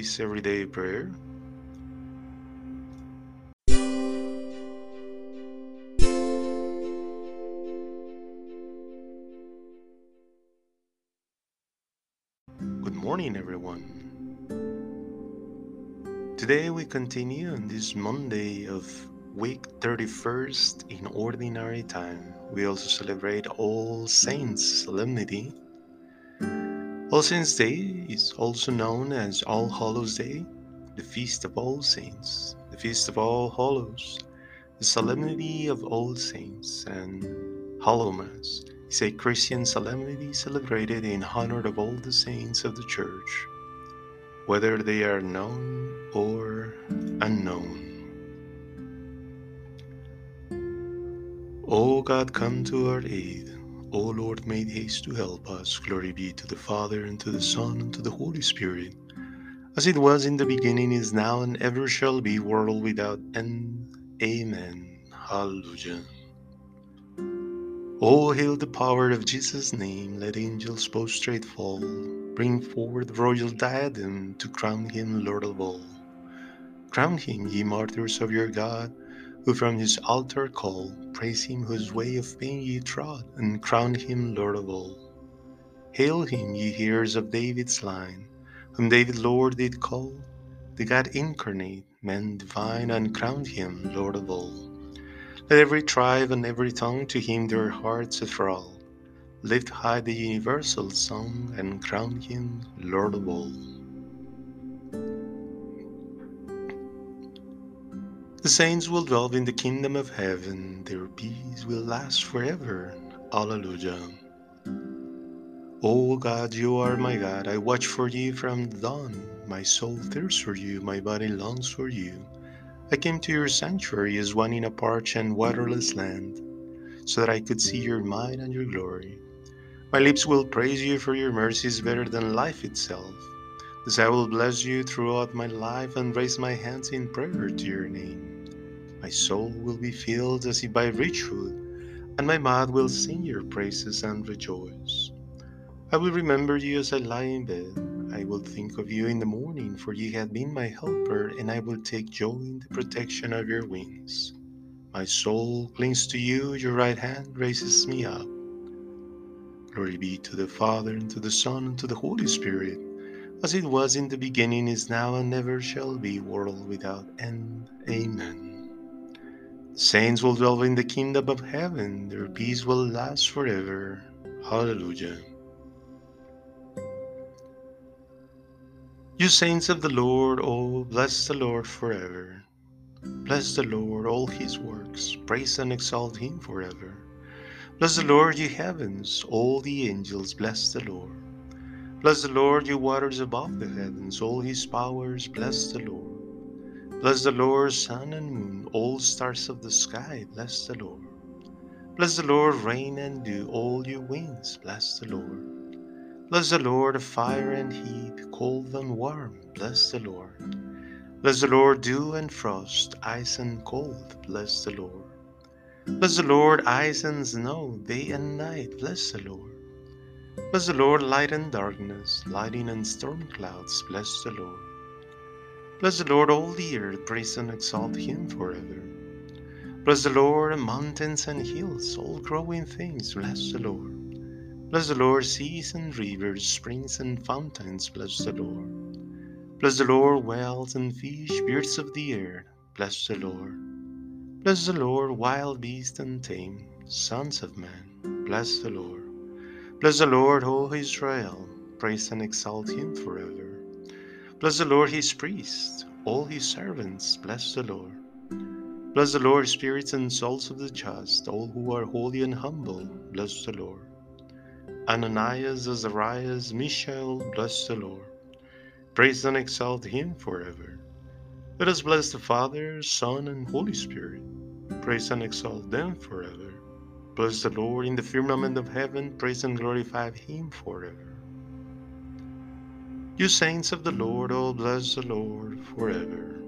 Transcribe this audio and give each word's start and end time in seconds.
this 0.00 0.18
everyday 0.18 0.64
prayer. 0.64 1.10
Good 12.80 12.96
morning, 12.96 13.36
everyone. 13.36 13.84
Today 16.38 16.70
we 16.70 16.86
continue 16.86 17.52
on 17.52 17.68
this 17.68 17.94
Monday 17.94 18.66
of 18.68 18.86
week 19.36 19.64
31st 19.80 20.90
in 20.98 21.06
ordinary 21.08 21.82
time. 21.82 22.32
We 22.50 22.64
also 22.64 22.88
celebrate 22.88 23.46
All 23.46 24.06
Saints 24.06 24.64
Solemnity. 24.64 25.52
All 27.12 27.22
Saints 27.22 27.56
Day 27.56 28.06
is 28.08 28.32
also 28.38 28.70
known 28.70 29.12
as 29.12 29.42
All 29.42 29.68
Hallows 29.68 30.16
Day, 30.16 30.46
the 30.94 31.02
Feast 31.02 31.44
of 31.44 31.58
All 31.58 31.82
Saints, 31.82 32.54
the 32.70 32.76
Feast 32.76 33.08
of 33.08 33.18
All 33.18 33.50
Hallows, 33.50 34.20
the 34.78 34.84
Solemnity 34.84 35.66
of 35.66 35.82
All 35.82 36.14
Saints, 36.14 36.84
and 36.84 37.24
Hallowmas 37.82 38.64
is 38.88 39.02
a 39.02 39.10
Christian 39.10 39.66
solemnity 39.66 40.32
celebrated 40.32 41.04
in 41.04 41.24
honor 41.24 41.66
of 41.66 41.80
all 41.80 41.96
the 41.96 42.12
saints 42.12 42.64
of 42.64 42.76
the 42.76 42.84
Church, 42.84 43.44
whether 44.46 44.78
they 44.78 45.02
are 45.02 45.20
known 45.20 45.90
or 46.14 46.76
unknown. 47.20 47.88
O 51.66 52.02
God, 52.02 52.32
come 52.32 52.62
to 52.64 52.90
our 52.90 53.02
aid. 53.04 53.59
O 53.92 53.98
Lord, 53.98 54.46
make 54.46 54.70
haste 54.70 55.04
to 55.04 55.14
help 55.14 55.50
us. 55.50 55.78
Glory 55.78 56.12
be 56.12 56.32
to 56.32 56.46
the 56.46 56.56
Father, 56.56 57.04
and 57.06 57.18
to 57.20 57.30
the 57.30 57.42
Son, 57.42 57.80
and 57.80 57.94
to 57.94 58.02
the 58.02 58.10
Holy 58.10 58.40
Spirit, 58.40 58.94
as 59.76 59.86
it 59.86 59.98
was 59.98 60.26
in 60.26 60.36
the 60.36 60.46
beginning, 60.46 60.92
is 60.92 61.12
now, 61.12 61.42
and 61.42 61.60
ever 61.60 61.88
shall 61.88 62.20
be, 62.20 62.38
world 62.38 62.82
without 62.82 63.18
end. 63.34 63.88
Amen. 64.22 65.00
Hallelujah. 65.10 66.02
All 68.00 68.32
hail 68.32 68.56
the 68.56 68.66
power 68.66 69.10
of 69.10 69.26
Jesus' 69.26 69.72
name. 69.72 70.20
Let 70.20 70.36
angels 70.36 70.86
prostrate 70.88 71.44
fall. 71.44 71.80
Bring 72.34 72.62
forward 72.62 73.08
the 73.08 73.14
royal 73.14 73.50
diadem 73.50 74.34
to 74.38 74.48
crown 74.48 74.88
him 74.88 75.24
Lord 75.24 75.44
of 75.44 75.60
all. 75.60 75.82
Crown 76.90 77.18
him, 77.18 77.48
ye 77.48 77.64
martyrs 77.64 78.20
of 78.20 78.30
your 78.30 78.48
God, 78.48 78.92
who 79.50 79.54
from 79.56 79.76
his 79.76 79.98
altar 80.04 80.46
call. 80.46 80.94
Praise 81.12 81.42
him 81.42 81.64
whose 81.64 81.92
way 81.92 82.14
of 82.14 82.38
pain 82.38 82.62
ye 82.62 82.78
trod, 82.78 83.24
and 83.36 83.60
crown 83.60 83.92
him 83.92 84.32
Lord 84.32 84.54
of 84.54 84.68
all. 84.68 84.96
Hail 85.90 86.22
him, 86.22 86.54
ye 86.54 86.72
heirs 86.78 87.16
of 87.16 87.32
David's 87.32 87.82
line, 87.82 88.28
whom 88.74 88.88
David 88.88 89.18
Lord 89.18 89.56
did 89.56 89.80
call. 89.80 90.14
The 90.76 90.84
God 90.84 91.08
incarnate, 91.16 91.84
man 92.00 92.36
divine, 92.36 92.92
and 92.92 93.12
crowned 93.12 93.48
him 93.48 93.92
Lord 93.92 94.14
of 94.14 94.30
all. 94.30 94.54
Let 95.50 95.58
every 95.58 95.82
tribe 95.82 96.30
and 96.30 96.46
every 96.46 96.70
tongue 96.70 97.08
to 97.08 97.18
him 97.18 97.48
their 97.48 97.70
hearts 97.70 98.22
enthrall. 98.22 98.78
Lift 99.42 99.68
high 99.68 100.00
the 100.00 100.14
universal 100.14 100.90
song 100.90 101.52
and 101.58 101.82
crown 101.82 102.20
him 102.20 102.62
Lord 102.78 103.16
of 103.16 103.26
all. 103.26 103.50
The 108.42 108.48
saints 108.48 108.88
will 108.88 109.04
dwell 109.04 109.34
in 109.34 109.44
the 109.44 109.52
kingdom 109.52 109.96
of 109.96 110.08
heaven, 110.08 110.82
their 110.84 111.06
peace 111.08 111.66
will 111.66 111.82
last 111.82 112.24
forever. 112.24 112.94
Alleluia. 113.34 113.98
O 115.82 116.16
God, 116.16 116.54
you 116.54 116.78
are 116.78 116.96
my 116.96 117.18
God, 117.18 117.46
I 117.46 117.58
watch 117.58 117.86
for 117.86 118.08
you 118.08 118.32
from 118.32 118.70
dawn. 118.70 119.28
My 119.46 119.62
soul 119.62 119.98
thirsts 119.98 120.40
for 120.40 120.54
you, 120.54 120.80
my 120.80 121.00
body 121.00 121.28
longs 121.28 121.68
for 121.68 121.88
you. 121.88 122.24
I 122.90 122.96
came 122.96 123.20
to 123.20 123.32
your 123.32 123.48
sanctuary 123.48 124.16
as 124.16 124.34
one 124.34 124.54
in 124.54 124.64
a 124.64 124.70
parched 124.70 125.16
and 125.16 125.36
waterless 125.36 125.94
land, 125.94 126.40
so 127.04 127.20
that 127.20 127.28
I 127.28 127.40
could 127.40 127.60
see 127.60 127.78
your 127.78 128.00
might 128.02 128.38
and 128.38 128.54
your 128.54 128.64
glory. 128.64 129.18
My 129.92 129.98
lips 129.98 130.24
will 130.24 130.46
praise 130.46 130.82
you 130.82 130.98
for 130.98 131.14
your 131.14 131.30
mercies 131.30 131.82
better 131.82 132.06
than 132.06 132.32
life 132.32 132.64
itself. 132.64 133.14
Thus 133.84 133.98
I 133.98 134.08
will 134.08 134.28
bless 134.28 134.64
you 134.64 134.82
throughout 134.82 135.34
my 135.34 135.46
life 135.46 135.96
and 135.96 136.14
raise 136.14 136.38
my 136.38 136.52
hands 136.52 136.90
in 136.90 137.08
prayer 137.08 137.48
to 137.48 137.64
your 137.64 137.88
name. 137.88 138.44
My 139.00 139.08
soul 139.08 139.50
will 139.56 139.78
be 139.78 139.90
filled 139.90 140.44
as 140.44 140.62
if 140.62 140.72
by 140.72 140.92
food, 140.92 142.14
and 142.18 142.26
my 142.26 142.36
mouth 142.36 142.68
will 142.68 142.90
sing 142.90 143.22
your 143.22 143.42
praises 143.42 144.02
and 144.02 144.28
rejoice. 144.28 145.12
I 145.92 145.96
will 145.96 146.12
remember 146.12 146.58
you 146.58 146.78
as 146.78 146.92
I 146.92 146.98
lie 146.98 147.22
in 147.22 147.46
bed. 147.46 147.72
I 148.14 148.24
will 148.24 148.40
think 148.44 148.76
of 148.76 148.90
you 148.90 149.06
in 149.06 149.18
the 149.18 149.26
morning, 149.26 149.76
for 149.76 149.94
you 149.94 150.12
have 150.12 150.32
been 150.32 150.52
my 150.52 150.68
helper, 150.68 151.28
and 151.38 151.50
I 151.50 151.60
will 151.60 151.80
take 151.80 152.10
joy 152.10 152.32
in 152.32 152.58
the 152.58 152.74
protection 152.74 153.32
of 153.32 153.48
your 153.48 153.66
wings. 153.66 154.34
My 154.92 155.06
soul 155.06 155.70
clings 155.74 156.06
to 156.08 156.18
you, 156.18 156.52
your 156.52 156.74
right 156.74 156.98
hand 156.98 157.38
raises 157.38 157.86
me 157.86 158.04
up. 158.04 158.26
Glory 159.72 159.96
be 159.96 160.18
to 160.18 160.36
the 160.36 160.46
Father, 160.46 160.92
and 160.92 161.10
to 161.12 161.20
the 161.20 161.30
Son, 161.30 161.64
and 161.66 161.78
to 161.78 161.86
the 161.86 161.94
Holy 161.94 162.26
Spirit, 162.26 162.78
as 163.42 163.54
it 163.54 163.64
was 163.64 163.96
in 163.96 164.08
the 164.08 164.18
beginning, 164.18 164.68
is 164.68 164.90
now, 164.90 165.14
and 165.14 165.30
never 165.30 165.60
shall 165.60 165.96
be, 165.96 166.20
world 166.20 166.68
without 166.68 167.06
end. 167.18 167.70
Amen. 167.88 168.50
Saints 169.74 170.22
will 170.22 170.34
dwell 170.34 170.62
in 170.62 170.74
the 170.74 170.84
kingdom 170.84 171.28
of 171.28 171.40
heaven, 171.40 172.08
their 172.08 172.28
peace 172.28 172.66
will 172.66 172.86
last 172.86 173.30
forever. 173.30 174.02
Hallelujah. 174.44 175.16
You 179.18 179.28
saints 179.28 179.68
of 179.68 179.80
the 179.80 179.88
Lord, 179.88 180.40
oh, 180.42 180.84
bless 180.84 181.26
the 181.26 181.34
Lord 181.34 181.66
forever. 181.66 182.42
Bless 183.02 183.56
the 183.56 183.62
Lord, 183.62 184.06
all 184.06 184.26
his 184.26 184.58
works, 184.58 185.16
praise 185.26 185.58
and 185.58 185.72
exalt 185.72 186.16
him 186.16 186.38
forever. 186.40 186.98
Bless 187.78 187.96
the 187.96 188.04
Lord, 188.04 188.38
ye 188.38 188.48
heavens, 188.48 189.24
all 189.28 189.62
the 189.62 189.88
angels, 189.88 190.34
bless 190.34 190.72
the 190.74 190.84
Lord. 190.84 191.29
Bless 192.00 192.22
the 192.22 192.28
Lord, 192.28 192.66
you 192.66 192.78
waters 192.78 193.20
above 193.20 193.60
the 193.60 193.68
heavens, 193.68 194.22
all 194.22 194.40
his 194.40 194.64
powers, 194.64 195.28
bless 195.28 195.70
the 195.70 195.80
Lord. 195.80 197.02
Bless 197.02 197.24
the 197.24 197.30
Lord, 197.30 197.74
sun 197.74 198.14
and 198.14 198.32
moon, 198.32 198.66
all 198.72 198.98
stars 198.98 199.50
of 199.50 199.60
the 199.60 199.70
sky, 199.70 200.24
bless 200.32 200.66
the 200.66 200.78
Lord. 200.78 201.02
Bless 201.96 202.16
the 202.16 202.22
Lord, 202.22 202.54
rain 202.56 202.98
and 202.98 203.22
dew, 203.22 203.50
all 203.52 203.86
you 203.86 204.00
winds, 204.00 204.56
bless 204.56 204.98
the 204.98 205.08
Lord. 205.14 206.28
Bless 206.30 206.48
the 206.48 206.58
Lord, 206.58 207.02
fire 207.02 207.52
and 207.52 207.70
heat, 207.70 208.32
cold 208.32 208.74
and 208.74 208.96
warm, 208.96 209.38
bless 209.54 209.90
the 209.90 209.98
Lord. 209.98 210.56
Bless 211.20 211.42
the 211.42 211.48
Lord, 211.48 211.82
dew 211.82 212.14
and 212.14 212.32
frost, 212.32 212.94
ice 213.02 213.38
and 213.40 213.62
cold, 213.66 214.16
bless 214.26 214.64
the 214.64 214.70
Lord. 214.70 215.04
Bless 215.84 216.16
the 216.16 216.22
Lord, 216.22 216.64
ice 216.64 217.04
and 217.04 217.28
snow, 217.28 217.78
day 217.84 218.08
and 218.12 218.38
night, 218.38 218.78
bless 218.78 219.12
the 219.12 219.20
Lord. 219.20 219.49
Bless 220.50 220.66
the 220.66 220.74
Lord, 220.74 221.02
light 221.02 221.32
and 221.32 221.50
darkness, 221.50 222.22
lightning 222.26 222.68
and 222.68 222.86
storm 222.86 223.28
clouds, 223.32 223.82
bless 223.88 224.22
the 224.24 224.30
Lord. 224.30 224.60
Bless 225.80 225.98
the 225.98 226.04
Lord, 226.04 226.30
all 226.30 226.52
the 226.52 226.78
earth, 226.78 227.06
praise 227.06 227.36
and 227.36 227.50
exalt 227.50 227.96
him 227.96 228.28
forever. 228.28 228.82
Bless 229.84 230.02
the 230.02 230.10
Lord, 230.10 230.58
mountains 230.58 231.26
and 231.26 231.46
hills, 231.46 231.96
all 231.96 232.18
growing 232.20 232.66
things, 232.66 233.14
bless 233.14 233.52
the 233.52 233.58
Lord. 233.58 234.70
Bless 234.70 234.88
the 234.88 234.94
Lord, 234.94 235.24
seas 235.24 235.74
and 235.74 235.96
rivers, 235.96 236.46
springs 236.46 237.00
and 237.00 237.24
fountains, 237.24 237.88
bless 237.88 238.18
the 238.18 238.32
Lord. 238.32 239.58
Bless 239.58 239.78
the 239.78 239.84
Lord, 239.84 240.24
whales 240.24 240.74
and 240.74 240.94
fish, 240.94 241.40
birds 241.40 241.78
of 241.78 241.92
the 241.94 242.12
air, 242.12 242.46
bless 242.76 243.06
the 243.08 243.16
Lord. 243.16 243.54
Bless 244.44 244.66
the 244.66 244.74
Lord, 244.74 245.10
wild 245.12 245.60
beast 245.60 245.98
and 245.98 246.22
tame, 246.22 246.66
sons 246.86 247.42
of 247.42 247.56
man, 247.56 248.24
bless 248.26 248.58
the 248.58 248.70
Lord. 248.70 248.99
Bless 249.80 250.00
the 250.00 250.04
Lord, 250.04 250.44
O 250.44 250.70
Israel, 250.74 251.48
praise 251.78 252.12
and 252.12 252.20
exalt 252.20 252.68
him 252.68 252.94
forever. 252.94 253.56
Bless 254.38 254.58
the 254.58 254.66
Lord, 254.66 254.90
his 254.90 255.14
priests, 255.14 255.86
all 256.04 256.26
his 256.26 256.46
servants, 256.46 257.16
bless 257.16 257.54
the 257.54 257.62
Lord. 257.62 257.94
Bless 258.92 259.14
the 259.14 259.20
Lord, 259.20 259.48
spirits 259.48 259.94
and 259.94 260.12
souls 260.12 260.50
of 260.50 260.58
the 260.58 260.68
just, 260.68 261.28
all 261.28 261.46
who 261.46 261.74
are 261.74 261.86
holy 261.86 262.22
and 262.22 262.34
humble, 262.34 262.84
bless 263.12 263.46
the 263.46 263.52
Lord. 263.52 263.86
Ananias, 264.86 265.66
Azarias, 265.66 266.52
Mishael, 266.52 267.16
bless 267.34 267.66
the 267.66 267.76
Lord. 267.76 268.04
Praise 268.92 269.24
and 269.24 269.34
exalt 269.34 269.86
him 269.86 270.14
forever. 270.14 270.78
Let 271.58 271.68
us 271.68 271.80
bless 271.80 272.12
the 272.12 272.18
Father, 272.18 272.82
Son, 272.82 273.28
and 273.28 273.48
Holy 273.48 273.72
Spirit. 273.72 274.20
Praise 274.82 275.10
and 275.10 275.22
exalt 275.22 275.70
them 275.70 275.94
forever. 275.94 276.52
Bless 277.14 277.42
the 277.42 277.50
Lord 277.50 277.86
in 277.86 277.96
the 277.96 278.02
firmament 278.02 278.56
of 278.56 278.68
heaven, 278.68 279.16
praise 279.18 279.44
and 279.44 279.58
glorify 279.58 280.10
him 280.12 280.50
forever. 280.50 281.18
You 283.16 283.28
saints 283.28 283.72
of 283.72 283.84
the 283.84 283.92
Lord, 283.92 284.32
oh 284.32 284.54
bless 284.54 284.94
the 284.94 285.02
Lord 285.06 285.60
forever. 285.74 286.42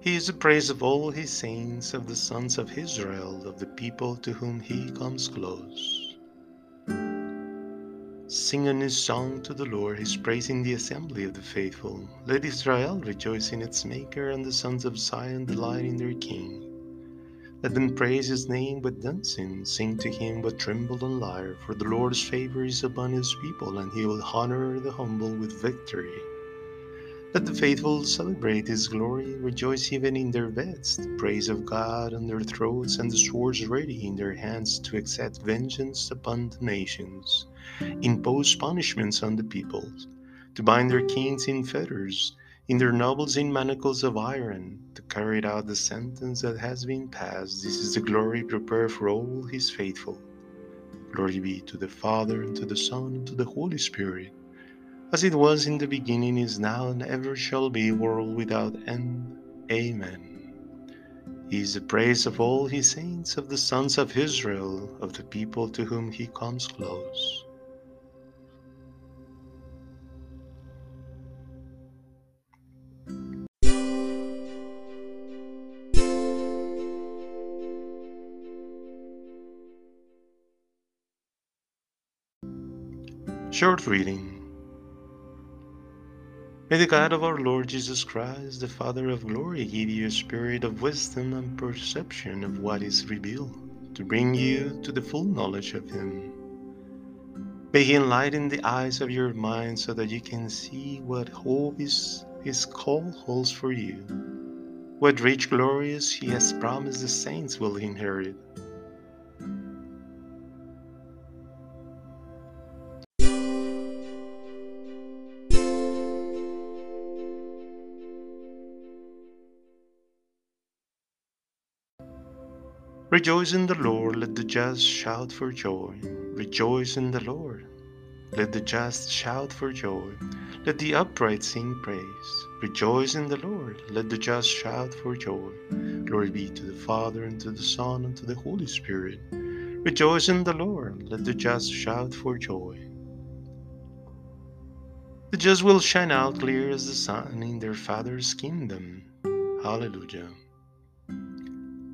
He 0.00 0.16
is 0.16 0.28
the 0.28 0.32
praise 0.32 0.70
of 0.70 0.82
all 0.82 1.10
his 1.10 1.30
saints, 1.30 1.94
of 1.94 2.06
the 2.06 2.16
sons 2.16 2.58
of 2.58 2.78
Israel, 2.78 3.46
of 3.46 3.58
the 3.58 3.66
people 3.66 4.16
to 4.18 4.32
whom 4.32 4.60
he 4.60 4.90
comes 4.92 5.28
close. 5.28 6.07
Sing 8.40 8.68
a 8.68 8.72
new 8.72 8.88
song 8.88 9.42
to 9.42 9.52
the 9.52 9.64
Lord, 9.66 9.98
his 9.98 10.16
praise 10.16 10.48
in 10.48 10.62
the 10.62 10.74
assembly 10.74 11.24
of 11.24 11.34
the 11.34 11.42
faithful. 11.42 12.08
Let 12.24 12.44
Israel 12.44 13.00
rejoice 13.00 13.52
in 13.52 13.60
its 13.60 13.84
Maker, 13.84 14.30
and 14.30 14.44
the 14.44 14.52
sons 14.52 14.84
of 14.84 14.96
Zion 14.96 15.44
delight 15.44 15.84
in 15.84 15.96
their 15.96 16.14
King. 16.14 16.64
Let 17.62 17.74
them 17.74 17.96
praise 17.96 18.28
his 18.28 18.48
name 18.48 18.80
with 18.80 19.02
dancing, 19.02 19.64
sing 19.64 19.98
to 19.98 20.08
him 20.08 20.40
with 20.40 20.56
timbrel 20.56 21.04
and 21.04 21.18
lyre, 21.18 21.56
for 21.66 21.74
the 21.74 21.84
Lord's 21.84 22.22
favor 22.22 22.64
is 22.64 22.84
upon 22.84 23.12
his 23.12 23.34
people, 23.42 23.78
and 23.78 23.92
he 23.92 24.06
will 24.06 24.22
honor 24.22 24.78
the 24.78 24.92
humble 24.92 25.34
with 25.34 25.60
victory. 25.60 26.22
Let 27.34 27.44
the 27.44 27.52
faithful 27.54 28.04
celebrate 28.04 28.68
his 28.68 28.88
glory, 28.88 29.36
rejoice 29.36 29.92
even 29.92 30.16
in 30.16 30.30
their 30.30 30.48
beds, 30.48 30.96
the 30.96 31.14
praise 31.18 31.50
of 31.50 31.66
God 31.66 32.14
on 32.14 32.26
their 32.26 32.40
throats, 32.40 32.96
and 32.96 33.10
the 33.10 33.18
swords 33.18 33.66
ready 33.66 34.06
in 34.06 34.16
their 34.16 34.32
hands 34.32 34.78
to 34.78 34.96
exact 34.96 35.42
vengeance 35.42 36.10
upon 36.10 36.48
the 36.48 36.64
nations, 36.64 37.46
impose 38.00 38.54
punishments 38.54 39.22
on 39.22 39.36
the 39.36 39.44
peoples, 39.44 40.08
to 40.54 40.62
bind 40.62 40.90
their 40.90 41.04
kings 41.04 41.48
in 41.48 41.64
fetters, 41.64 42.34
in 42.68 42.78
their 42.78 42.92
nobles 42.92 43.36
in 43.36 43.52
manacles 43.52 44.04
of 44.04 44.16
iron, 44.16 44.80
to 44.94 45.02
carry 45.02 45.44
out 45.44 45.66
the 45.66 45.76
sentence 45.76 46.40
that 46.40 46.56
has 46.56 46.86
been 46.86 47.08
passed. 47.08 47.62
This 47.62 47.76
is 47.76 47.94
the 47.94 48.00
glory 48.00 48.42
prepared 48.42 48.90
for 48.90 49.10
all 49.10 49.44
his 49.44 49.70
faithful. 49.70 50.18
Glory 51.12 51.40
be 51.40 51.60
to 51.60 51.76
the 51.76 51.88
Father, 51.88 52.40
and 52.40 52.56
to 52.56 52.64
the 52.64 52.76
Son, 52.76 53.16
and 53.16 53.26
to 53.26 53.34
the 53.34 53.44
Holy 53.44 53.78
Spirit, 53.78 54.32
as 55.12 55.24
it 55.24 55.34
was 55.34 55.66
in 55.66 55.78
the 55.78 55.86
beginning, 55.86 56.36
is 56.36 56.58
now, 56.58 56.88
and 56.88 57.02
ever 57.02 57.34
shall 57.34 57.70
be, 57.70 57.90
world 57.92 58.34
without 58.34 58.76
end. 58.86 59.36
Amen. 59.72 60.52
He 61.48 61.60
is 61.60 61.74
the 61.74 61.80
praise 61.80 62.26
of 62.26 62.40
all 62.40 62.66
his 62.66 62.90
saints, 62.90 63.38
of 63.38 63.48
the 63.48 63.56
sons 63.56 63.96
of 63.96 64.16
Israel, 64.18 64.90
of 65.00 65.14
the 65.14 65.24
people 65.24 65.68
to 65.70 65.84
whom 65.84 66.12
he 66.12 66.26
comes 66.26 66.66
close. 66.66 67.44
Short 83.50 83.86
reading. 83.86 84.37
May 86.70 86.76
the 86.76 86.86
God 86.86 87.14
of 87.14 87.24
our 87.24 87.38
Lord 87.38 87.66
Jesus 87.66 88.04
Christ, 88.04 88.60
the 88.60 88.68
Father 88.68 89.08
of 89.08 89.26
glory, 89.26 89.64
give 89.64 89.88
you 89.88 90.06
a 90.06 90.10
spirit 90.10 90.64
of 90.64 90.82
wisdom 90.82 91.32
and 91.32 91.56
perception 91.56 92.44
of 92.44 92.58
what 92.58 92.82
is 92.82 93.08
revealed, 93.08 93.94
to 93.94 94.04
bring 94.04 94.34
you 94.34 94.78
to 94.82 94.92
the 94.92 95.00
full 95.00 95.24
knowledge 95.24 95.72
of 95.72 95.88
Him. 95.88 96.30
May 97.72 97.84
He 97.84 97.94
enlighten 97.94 98.50
the 98.50 98.62
eyes 98.64 99.00
of 99.00 99.10
your 99.10 99.32
mind 99.32 99.78
so 99.78 99.94
that 99.94 100.10
you 100.10 100.20
can 100.20 100.50
see 100.50 101.00
what 101.00 101.30
hope 101.30 101.80
is 101.80 102.26
His 102.44 102.66
call 102.66 103.12
holds 103.12 103.50
for 103.50 103.72
you, 103.72 104.04
what 104.98 105.20
rich 105.20 105.48
glories 105.48 106.12
He 106.12 106.26
has 106.26 106.52
promised 106.52 107.00
the 107.00 107.08
saints 107.08 107.58
will 107.58 107.78
inherit 107.78 108.36
Rejoice 123.10 123.54
in 123.54 123.64
the 123.64 123.74
Lord, 123.74 124.16
let 124.16 124.34
the 124.34 124.44
just 124.44 124.82
shout 124.82 125.32
for 125.32 125.50
joy. 125.50 125.98
Rejoice 126.34 126.98
in 126.98 127.10
the 127.10 127.24
Lord, 127.24 127.66
let 128.32 128.52
the 128.52 128.60
just 128.60 129.10
shout 129.10 129.50
for 129.50 129.72
joy. 129.72 130.12
Let 130.66 130.76
the 130.76 130.94
upright 130.94 131.42
sing 131.42 131.80
praise. 131.82 132.46
Rejoice 132.60 133.14
in 133.14 133.26
the 133.26 133.38
Lord, 133.38 133.80
let 133.90 134.10
the 134.10 134.18
just 134.18 134.50
shout 134.50 134.92
for 134.92 135.16
joy. 135.16 135.52
Glory 136.04 136.28
be 136.28 136.50
to 136.50 136.66
the 136.66 136.78
Father, 136.84 137.24
and 137.24 137.40
to 137.40 137.50
the 137.50 137.62
Son, 137.62 138.04
and 138.04 138.14
to 138.14 138.26
the 138.26 138.34
Holy 138.34 138.66
Spirit. 138.66 139.20
Rejoice 139.32 140.28
in 140.28 140.44
the 140.44 140.52
Lord, 140.52 141.08
let 141.08 141.24
the 141.24 141.32
just 141.32 141.72
shout 141.72 142.12
for 142.12 142.36
joy. 142.36 142.78
The 145.30 145.38
just 145.38 145.62
will 145.62 145.80
shine 145.80 146.10
out 146.10 146.40
clear 146.40 146.68
as 146.68 146.86
the 146.86 146.94
sun 146.94 147.42
in 147.42 147.58
their 147.58 147.72
Father's 147.72 148.34
kingdom. 148.34 149.04
Hallelujah. 149.62 150.28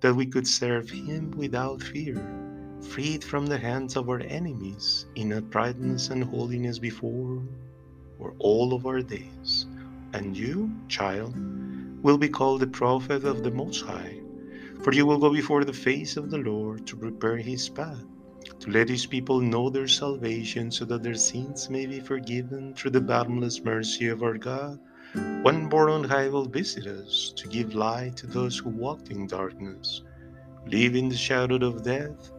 that 0.00 0.14
we 0.14 0.26
could 0.26 0.46
serve 0.46 0.90
Him 0.90 1.32
without 1.32 1.82
fear, 1.82 2.22
freed 2.80 3.24
from 3.24 3.46
the 3.46 3.58
hands 3.58 3.96
of 3.96 4.08
our 4.08 4.20
enemies, 4.20 5.06
in 5.14 5.32
uprightness 5.32 6.10
and 6.10 6.22
holiness 6.22 6.78
before 6.78 7.42
for 8.16 8.34
all 8.38 8.74
of 8.74 8.86
our 8.86 9.00
days. 9.00 9.66
And 10.12 10.36
you, 10.36 10.70
child, 10.88 11.34
will 12.02 12.18
be 12.18 12.28
called 12.28 12.60
the 12.60 12.66
prophet 12.66 13.24
of 13.24 13.42
the 13.42 13.50
Most 13.50 13.84
High, 13.84 14.20
for 14.82 14.92
you 14.92 15.04
will 15.04 15.18
go 15.18 15.32
before 15.32 15.64
the 15.64 15.72
face 15.72 16.16
of 16.16 16.30
the 16.30 16.38
Lord 16.38 16.86
to 16.86 16.96
prepare 16.96 17.36
His 17.36 17.68
path, 17.68 18.04
to 18.60 18.70
let 18.70 18.88
His 18.88 19.06
people 19.06 19.40
know 19.40 19.68
their 19.68 19.88
salvation, 19.88 20.70
so 20.70 20.84
that 20.84 21.02
their 21.02 21.14
sins 21.14 21.68
may 21.68 21.86
be 21.86 22.00
forgiven 22.00 22.74
through 22.74 22.92
the 22.92 23.00
boundless 23.00 23.64
mercy 23.64 24.08
of 24.08 24.22
our 24.22 24.38
God 24.38 24.78
one 25.42 25.68
born 25.68 25.90
on 25.90 26.04
high 26.04 26.28
will 26.28 26.46
visit 26.46 26.86
us 26.86 27.32
to 27.36 27.48
give 27.48 27.74
light 27.74 28.16
to 28.18 28.26
those 28.26 28.58
who 28.58 28.70
walked 28.70 29.10
in 29.10 29.26
darkness, 29.26 30.02
live 30.66 30.94
in 30.94 31.08
the 31.08 31.16
shadow 31.16 31.56
of 31.56 31.82
death, 31.82 32.30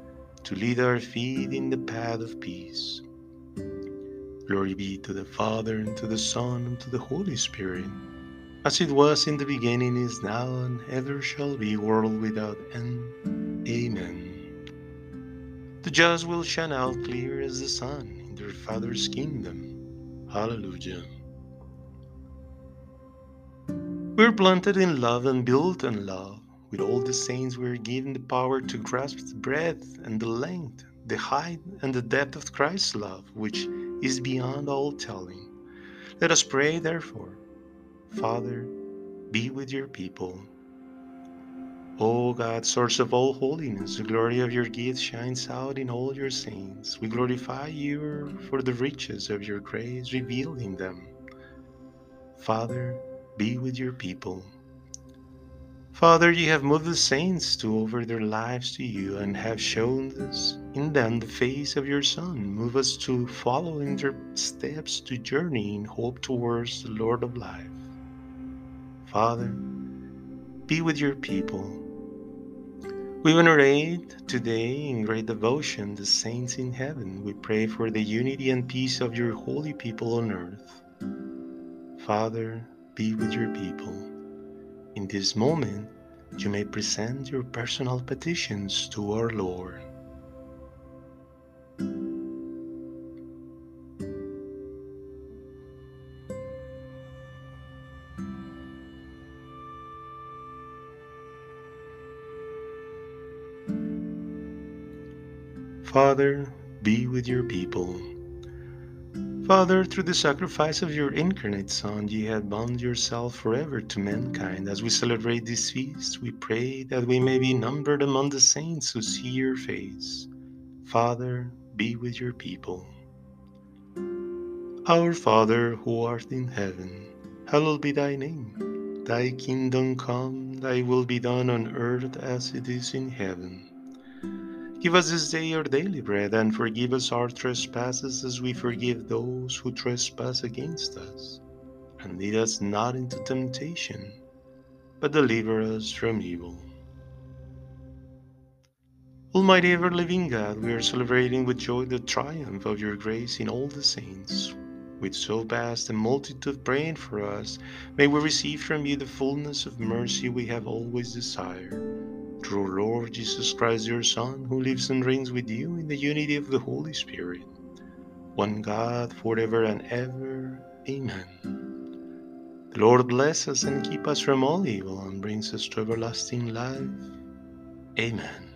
to 0.43 0.55
lead 0.55 0.79
our 0.79 0.99
feet 0.99 1.53
in 1.53 1.69
the 1.69 1.77
path 1.77 2.19
of 2.19 2.39
peace. 2.39 3.01
Glory 4.47 4.73
be 4.73 4.97
to 4.97 5.13
the 5.13 5.25
Father, 5.25 5.77
and 5.77 5.95
to 5.97 6.07
the 6.07 6.17
Son, 6.17 6.65
and 6.65 6.79
to 6.79 6.89
the 6.89 6.97
Holy 6.97 7.35
Spirit, 7.35 7.85
as 8.65 8.81
it 8.81 8.91
was 8.91 9.27
in 9.27 9.37
the 9.37 9.45
beginning, 9.45 9.95
is 9.95 10.21
now, 10.21 10.47
and 10.47 10.81
ever 10.89 11.21
shall 11.21 11.55
be, 11.55 11.77
world 11.77 12.19
without 12.19 12.57
end. 12.73 13.67
Amen. 13.67 14.29
The 15.83 15.91
just 15.91 16.27
will 16.27 16.43
shine 16.43 16.73
out 16.73 16.95
clear 17.05 17.41
as 17.41 17.61
the 17.61 17.69
sun 17.69 18.25
in 18.27 18.35
their 18.35 18.49
Father's 18.49 19.07
kingdom. 19.07 20.27
Hallelujah. 20.31 21.03
We're 24.19 24.33
planted 24.33 24.75
in 24.75 24.99
love 24.99 25.27
and 25.27 25.45
built 25.45 25.85
on 25.85 26.05
love. 26.05 26.41
With 26.71 26.81
all 26.81 26.99
the 26.99 27.13
saints, 27.13 27.57
we're 27.57 27.77
given 27.77 28.11
the 28.11 28.19
power 28.19 28.59
to 28.59 28.77
grasp 28.77 29.19
the 29.19 29.35
breadth 29.35 29.97
and 30.03 30.19
the 30.19 30.27
length, 30.27 30.83
the 31.07 31.17
height 31.17 31.61
and 31.81 31.93
the 31.93 32.01
depth 32.01 32.35
of 32.35 32.51
Christ's 32.51 32.97
love, 32.97 33.23
which 33.33 33.69
is 34.01 34.19
beyond 34.19 34.67
all 34.67 34.91
telling. 34.91 35.47
Let 36.19 36.31
us 36.31 36.43
pray, 36.43 36.79
therefore. 36.79 37.37
Father, 38.09 38.67
be 39.31 39.51
with 39.51 39.71
your 39.71 39.87
people. 39.87 40.37
O 42.01 42.33
God, 42.33 42.65
source 42.65 42.99
of 42.99 43.13
all 43.13 43.31
holiness, 43.31 43.95
the 43.95 44.03
glory 44.03 44.41
of 44.41 44.51
your 44.51 44.65
gift 44.65 44.99
shines 44.99 45.49
out 45.49 45.79
in 45.79 45.89
all 45.89 46.13
your 46.13 46.29
saints. 46.29 46.99
We 46.99 47.07
glorify 47.07 47.67
you 47.67 48.37
for 48.49 48.61
the 48.61 48.73
riches 48.73 49.29
of 49.29 49.47
your 49.47 49.61
grace 49.61 50.11
revealed 50.11 50.59
in 50.59 50.75
them. 50.75 51.07
Father, 52.37 52.99
be 53.37 53.57
with 53.57 53.77
your 53.77 53.93
people. 53.93 54.43
Father, 55.99 56.31
you 56.31 56.49
have 56.49 56.63
moved 56.63 56.85
the 56.85 56.95
saints 56.95 57.57
to 57.57 57.75
offer 57.75 58.05
their 58.05 58.21
lives 58.21 58.75
to 58.77 58.83
you 58.85 59.17
and 59.17 59.35
have 59.35 59.59
shown 59.59 60.11
us 60.21 60.57
in 60.73 60.93
them 60.93 61.19
the 61.19 61.27
face 61.27 61.75
of 61.75 61.85
your 61.85 62.01
Son. 62.01 62.37
Move 62.37 62.77
us 62.77 62.95
to 62.95 63.27
follow 63.27 63.79
in 63.79 63.97
their 63.97 64.15
steps 64.33 65.01
to 65.01 65.17
journey 65.17 65.75
in 65.75 65.83
hope 65.83 66.21
towards 66.21 66.83
the 66.83 66.91
Lord 66.91 67.21
of 67.21 67.35
life. 67.35 67.67
Father, 69.07 69.49
be 70.67 70.81
with 70.81 70.97
your 70.97 71.15
people. 71.15 71.69
We 73.21 73.33
venerate 73.33 74.25
today 74.29 74.87
in 74.87 75.03
great 75.03 75.25
devotion 75.25 75.95
the 75.95 76.05
saints 76.05 76.59
in 76.59 76.71
heaven. 76.71 77.25
We 77.25 77.33
pray 77.33 77.67
for 77.67 77.91
the 77.91 78.01
unity 78.01 78.51
and 78.51 78.65
peace 78.65 79.01
of 79.01 79.17
your 79.17 79.33
holy 79.33 79.73
people 79.73 80.13
on 80.13 80.31
earth. 80.31 80.81
Father, 82.05 82.65
be 82.95 83.15
with 83.15 83.33
your 83.33 83.49
people. 83.53 83.93
In 84.95 85.07
this 85.07 85.35
moment, 85.35 85.87
you 86.37 86.49
may 86.49 86.63
present 86.63 87.29
your 87.29 87.43
personal 87.43 87.99
petitions 87.99 88.87
to 88.89 89.13
our 89.13 89.29
Lord. 89.29 89.81
Father, 105.83 106.45
be 106.83 107.07
with 107.07 107.27
your 107.27 107.43
people 107.43 107.99
Father, 109.49 109.83
through 109.83 110.03
the 110.03 110.13
sacrifice 110.13 110.83
of 110.83 110.93
your 110.93 111.11
incarnate 111.11 111.71
Son, 111.71 112.07
ye 112.07 112.23
have 112.25 112.51
bound 112.51 112.79
yourself 112.79 113.33
forever 113.33 113.81
to 113.81 113.99
mankind. 113.99 114.69
As 114.69 114.83
we 114.83 114.91
celebrate 114.91 115.43
this 115.43 115.71
feast, 115.71 116.21
we 116.21 116.29
pray 116.29 116.83
that 116.83 117.07
we 117.07 117.19
may 117.19 117.39
be 117.39 117.55
numbered 117.55 118.03
among 118.03 118.29
the 118.29 118.39
saints 118.39 118.91
who 118.91 119.01
see 119.01 119.27
your 119.27 119.57
face. 119.57 120.27
Father, 120.85 121.51
be 121.75 121.95
with 121.95 122.21
your 122.21 122.31
people. 122.31 122.85
Our 124.85 125.13
Father, 125.13 125.77
who 125.77 126.03
art 126.03 126.27
in 126.29 126.47
heaven, 126.47 127.07
hallowed 127.47 127.81
be 127.81 127.91
thy 127.91 128.17
name. 128.17 129.01
Thy 129.03 129.31
kingdom 129.31 129.95
come, 129.95 130.59
thy 130.59 130.83
will 130.83 131.05
be 131.05 131.17
done 131.17 131.49
on 131.49 131.75
earth 131.75 132.17
as 132.17 132.53
it 132.53 132.69
is 132.69 132.93
in 132.93 133.09
heaven. 133.09 133.65
Give 134.81 134.95
us 134.95 135.11
this 135.11 135.29
day 135.29 135.53
our 135.55 135.63
daily 135.63 135.99
bread, 135.99 136.33
and 136.33 136.55
forgive 136.55 136.93
us 136.93 137.11
our 137.11 137.27
trespasses 137.27 138.23
as 138.23 138.39
we 138.39 138.53
forgive 138.53 139.09
those 139.09 139.57
who 139.57 139.73
trespass 139.73 140.43
against 140.43 140.95
us. 140.95 141.41
And 141.99 142.17
lead 142.17 142.35
us 142.35 142.61
not 142.61 142.95
into 142.95 143.21
temptation, 143.25 144.13
but 145.01 145.11
deliver 145.11 145.61
us 145.61 145.91
from 145.91 146.21
evil. 146.21 146.57
Almighty 149.35 149.73
ever 149.73 149.91
living 149.91 150.29
God, 150.29 150.63
we 150.63 150.71
are 150.71 150.81
celebrating 150.81 151.43
with 151.43 151.57
joy 151.57 151.83
the 151.83 151.99
triumph 151.99 152.65
of 152.65 152.79
your 152.79 152.95
grace 152.95 153.41
in 153.41 153.49
all 153.49 153.67
the 153.67 153.83
saints. 153.83 154.55
With 155.01 155.13
so 155.13 155.43
vast 155.43 155.89
a 155.89 155.93
multitude 155.93 156.63
praying 156.63 156.95
for 156.95 157.21
us, 157.21 157.59
may 157.97 158.07
we 158.07 158.21
receive 158.21 158.63
from 158.63 158.85
you 158.85 158.95
the 158.95 159.05
fullness 159.05 159.65
of 159.65 159.77
mercy 159.77 160.29
we 160.29 160.45
have 160.45 160.67
always 160.67 161.11
desired 161.11 161.98
through 162.43 162.81
Lord 162.81 163.13
Jesus 163.13 163.53
Christ, 163.53 163.87
your 163.87 164.03
Son, 164.03 164.45
who 164.45 164.61
lives 164.61 164.89
and 164.89 165.05
reigns 165.05 165.31
with 165.31 165.49
you 165.49 165.77
in 165.77 165.87
the 165.87 165.95
unity 165.95 166.35
of 166.35 166.49
the 166.49 166.59
Holy 166.59 166.93
Spirit, 166.93 167.41
one 168.35 168.61
God, 168.61 169.13
forever 169.13 169.63
and 169.63 169.81
ever. 169.91 170.59
Amen. 170.89 171.25
The 172.71 172.79
Lord 172.79 173.07
bless 173.07 173.47
us 173.47 173.63
and 173.63 173.83
keep 173.83 174.07
us 174.07 174.19
from 174.19 174.43
all 174.43 174.67
evil 174.67 175.01
and 175.01 175.21
brings 175.21 175.53
us 175.53 175.67
to 175.69 175.81
everlasting 175.81 176.53
life. 176.53 176.89
Amen. 177.99 178.48